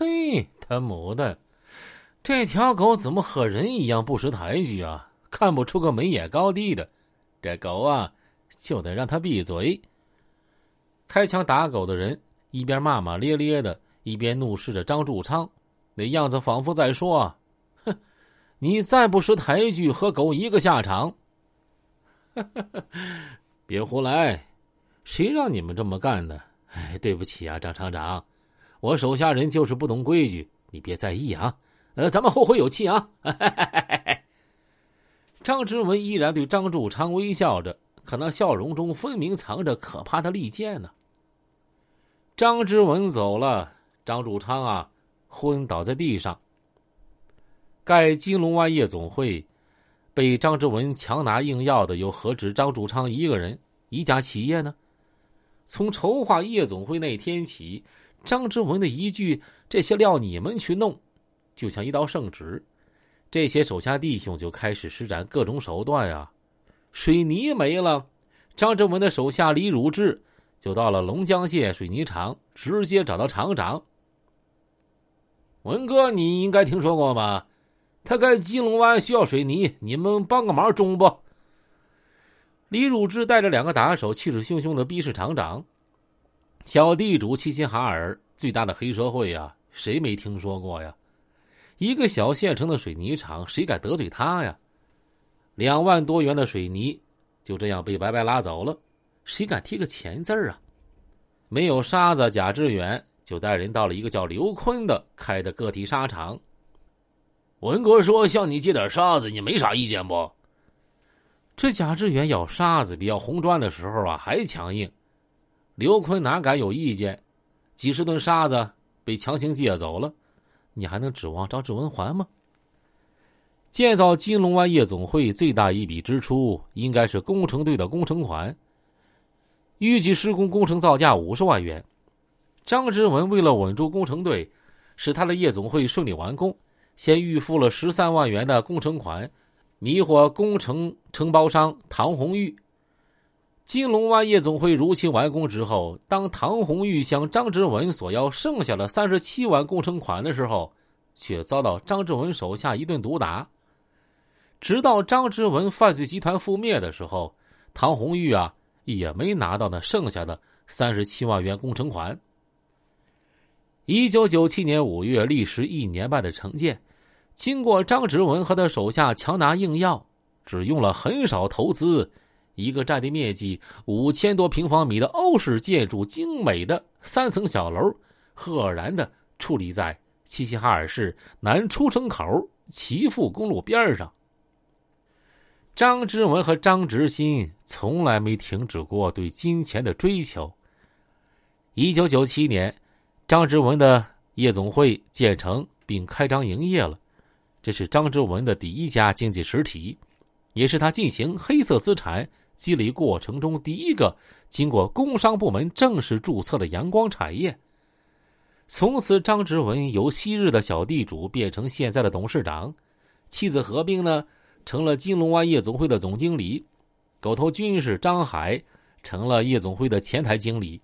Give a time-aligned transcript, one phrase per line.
[0.00, 1.36] 嘿，他母的，
[2.22, 5.06] 这条狗怎么和人一样不识抬举啊？
[5.30, 6.88] 看不出个眉眼高低的，
[7.42, 8.10] 这狗啊，
[8.58, 9.78] 就得让它闭嘴。
[11.06, 12.18] 开枪打狗的人
[12.50, 15.46] 一边骂骂咧咧的，一边怒视着张柱昌，
[15.94, 17.36] 那样子仿佛在说
[17.84, 17.94] ：“哼，
[18.58, 21.14] 你再不识抬举，和狗一个下场。
[23.66, 24.46] ”别胡来，
[25.04, 26.42] 谁让你们这么干的？
[26.72, 28.24] 哎，对不起啊，张厂长，
[28.80, 31.54] 我手下人就是不懂规矩，你别在意啊。
[31.94, 33.08] 呃，咱们后会有期啊。
[35.42, 40.90] 张之文依然对张柱昌微笑着，可那笑容中分明藏着可怕的利剑呢。
[42.36, 43.72] 张之文走了，
[44.04, 44.90] 张柱昌啊，
[45.28, 46.38] 昏倒在地上。
[47.84, 49.44] 盖金龙湾夜总会
[50.14, 53.58] 被张之文强拿硬要的，又何止张柱昌一个人？
[53.88, 54.74] 一家企业呢？
[55.66, 57.82] 从筹划夜总会那天起，
[58.24, 60.98] 张之文的一句“这些料你们去弄”，
[61.56, 62.62] 就像一道圣旨。
[63.30, 66.30] 这些手下弟兄就开始施展各种手段呀。
[66.92, 68.04] 水泥没了，
[68.56, 70.20] 张之文的手下李汝志
[70.58, 73.80] 就到了龙江县水泥厂，直接找到厂长。
[75.62, 77.46] 文哥，你应该听说过吧？
[78.02, 81.18] 他盖金龙湾需要水泥，你们帮个忙中不？
[82.68, 85.64] 李汝志带着两个打手，气势汹汹的逼视厂长。
[86.64, 90.94] 小地主齐齐哈尔，最大的黑社会呀，谁没听说过呀？
[91.78, 94.56] 一个小县城的水泥厂，谁敢得罪他呀？
[95.54, 97.00] 两万多元的水泥
[97.42, 98.78] 就这样被白白拉走了，
[99.24, 100.60] 谁敢提个钱字啊？
[101.48, 106.38] 没有沙子，贾志远就带人到了一个叫刘坤的开的个体沙场。
[107.60, 110.30] 文哥说：“向你借点沙子，你没啥意见不？”
[111.56, 114.90] 这贾志远要沙子比要红砖的时候啊还强硬。
[115.80, 117.22] 刘坤哪敢有意见？
[117.74, 118.70] 几十吨沙子
[119.02, 120.12] 被强行借走了。
[120.74, 122.28] 你还能指望张志文还吗？
[123.70, 128.54] 建造金龙湾夜总会最大一笔支出应该是工程队的工程款，
[129.78, 131.82] 预计施工工程造价五十万元。
[132.62, 134.52] 张志文为了稳住工程队，
[134.96, 136.54] 使他的夜总会顺利完工，
[136.94, 139.30] 先预付了十三万元的工程款，
[139.78, 142.54] 迷惑工程承包商唐红玉。
[143.70, 150.72] 金龙湾夜总会如期完工之后，当唐红玉向张之文索要剩下的三十七万工程款的时候，
[151.14, 153.48] 却遭到张之文手下一顿毒打。
[154.60, 157.32] 直到张之文犯罪集团覆灭的时候，
[157.72, 158.52] 唐红玉啊
[158.86, 162.18] 也没拿到那剩下的三十七万元工程款。
[163.84, 166.82] 一九九七年五月，历时一年半的承建，
[167.36, 170.04] 经过张之文和他手下强拿硬要，
[170.44, 172.10] 只用了很少投资。
[172.60, 177.94] 一个占地面积五千多平方米的欧式建筑，精美的三层小楼，
[178.34, 182.24] 赫然的矗立在齐齐哈尔市南出城口
[182.68, 184.12] 齐富公路边上。
[185.74, 190.52] 张之文和张执新从来没停止过对金钱的追求。
[191.74, 192.74] 一九九七年，
[193.26, 194.04] 张之文的
[194.34, 196.98] 夜总会建成并开张营业了，
[197.62, 199.96] 这是张之文的第一家经济实体，
[200.52, 202.28] 也是他进行黑色资产。
[202.60, 204.14] 积累过程中，第一个
[204.50, 207.58] 经过工商部门正式注册的阳光产业。
[208.68, 212.72] 从此，张之文由昔日的小地主变成现在的董事长，
[213.30, 214.22] 妻子何冰呢，
[214.66, 216.62] 成了金龙湾夜总会的总经理，
[217.18, 218.62] 狗头军师张海
[219.02, 220.78] 成了夜总会的前台经理。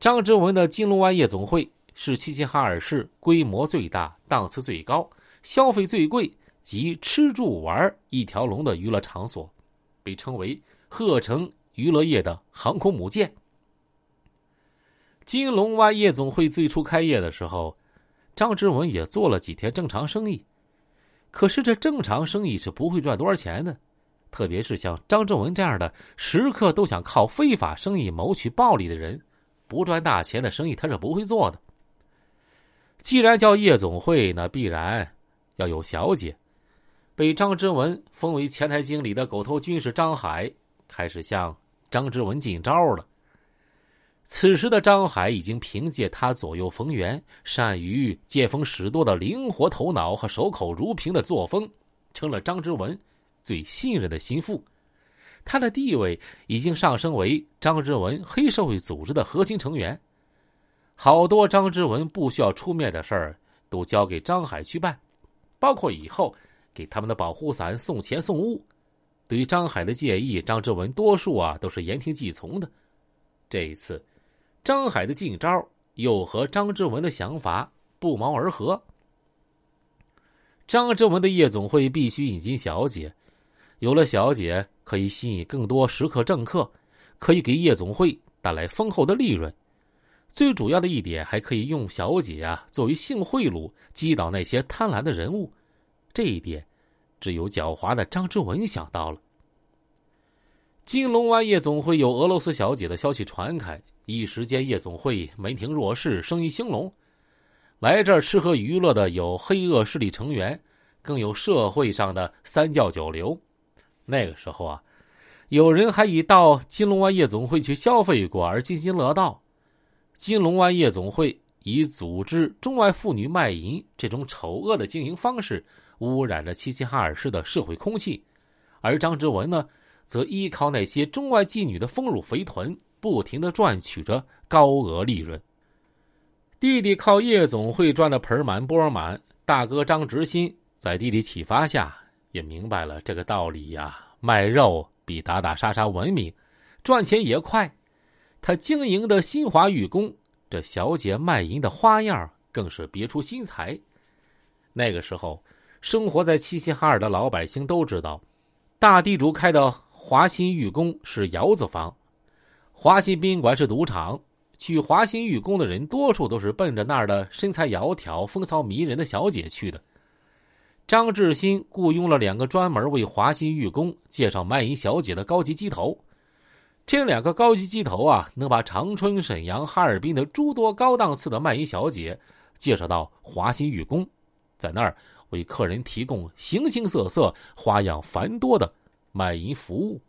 [0.00, 5.06] 张之文的金龙湾夜总会是齐齐哈尔市规模最大、档次最高、
[5.42, 9.52] 消费最贵及吃住玩一条龙的娱乐场所。
[10.02, 13.32] 被称为鹤城娱乐业的航空母舰。
[15.24, 17.76] 金龙湾夜总会最初开业的时候，
[18.34, 20.44] 张之文也做了几天正常生意。
[21.30, 23.76] 可是这正常生意是不会赚多少钱的，
[24.30, 29.18] 特别是像张之文这样的时刻都想靠非法生意谋取暴利的人，
[29.68, 31.58] 不赚大钱的生意他是不会做的。
[32.98, 35.14] 既然叫夜总会，那必然
[35.56, 36.36] 要有小姐。
[37.14, 40.50] 被张之文封为前台经理的狗头军师张海
[40.88, 41.54] 开始向
[41.90, 43.06] 张之文进招了。
[44.26, 51.68] 此时的张海已经凭借他左右逢源、善于见风使舵的灵活头脑和守口如瓶的作风，
[52.14, 52.98] 成了张之文
[53.42, 54.64] 最信任的心腹。
[55.44, 60.00] 他的地位已经上升为张之文黑社会组织的核心成员。
[60.94, 63.38] 好多张之文不需要出面的事儿，
[63.68, 64.98] 都交给张海去办，
[65.58, 66.34] 包括以后。
[66.74, 68.64] 给他们的保护伞送钱送物，
[69.28, 72.70] 对于张海的建议，张志文多数啊都是言听计从的。
[73.48, 74.02] 这一次，
[74.64, 75.48] 张海的进招
[75.94, 78.80] 又和张志文的想法不谋而合。
[80.66, 83.12] 张之文的夜总会必须引进小姐，
[83.80, 86.70] 有了小姐，可以吸引更多食客政客，
[87.18, 89.52] 可以给夜总会带来丰厚的利润。
[90.32, 95.52] 最主要的一点，还可以用小姐啊作为性贿赂，击倒那些贪婪的人物。
[96.14, 96.66] 这一点，
[97.20, 99.18] 只有狡猾的张之文想到了。
[100.84, 106.92] 金龙湾夜总会有俄罗斯小姐的消息传开，一时间夜总会门庭若市，生意兴隆。
[107.78, 110.60] 来这儿吃喝娱乐的有黑恶势力成员，
[111.00, 113.38] 更有社会上的三教九流。
[114.04, 114.82] 那个时候啊，
[115.48, 119.42] 有人还以到金龙湾夜总会去消费过而津津乐道。
[120.16, 125.64] 金龙湾夜总会以组织中外妇女卖淫这种丑恶的经营方式，
[125.98, 128.24] 污染了齐齐哈尔市的社会空气。
[128.80, 129.68] 而张之文呢，
[130.06, 135.40] 则依靠那些中外妓女的丰乳肥臀，不停的赚取着高额利润。
[136.58, 141.96] 弟弟靠夜总会赚的盆满钵满，大哥张直新在弟弟启发下，
[142.30, 143.98] 也明白了这个道理呀。
[144.20, 146.32] 卖肉比打打杀杀文明，
[146.84, 147.72] 赚钱也快。
[148.40, 150.12] 他经营的新华玉宫，
[150.48, 153.78] 这小姐卖淫的花样更是别出心裁。
[154.72, 155.42] 那个时候，
[155.82, 158.20] 生活在齐齐哈尔的老百姓都知道，
[158.78, 161.92] 大地主开的华新玉宫是窑子房，
[162.72, 164.18] 华新宾馆是赌场。
[164.58, 169.82] 去华新玉宫的人，多数都是奔着那儿的身材窈窕、风骚迷人的小姐去的。
[170.86, 175.98] 张志新雇佣了两个专门为华新玉宫介绍卖淫小姐的高级鸡头。
[176.86, 182.16] 这两个高级鸡头啊，能把长春、沈阳、哈尔滨的诸多高档次的卖淫小姐
[182.56, 184.06] 介绍到华新玉宫，
[184.58, 184.96] 在那儿
[185.32, 188.72] 为客人提供形形色色、花样繁多的
[189.10, 190.00] 卖淫服务。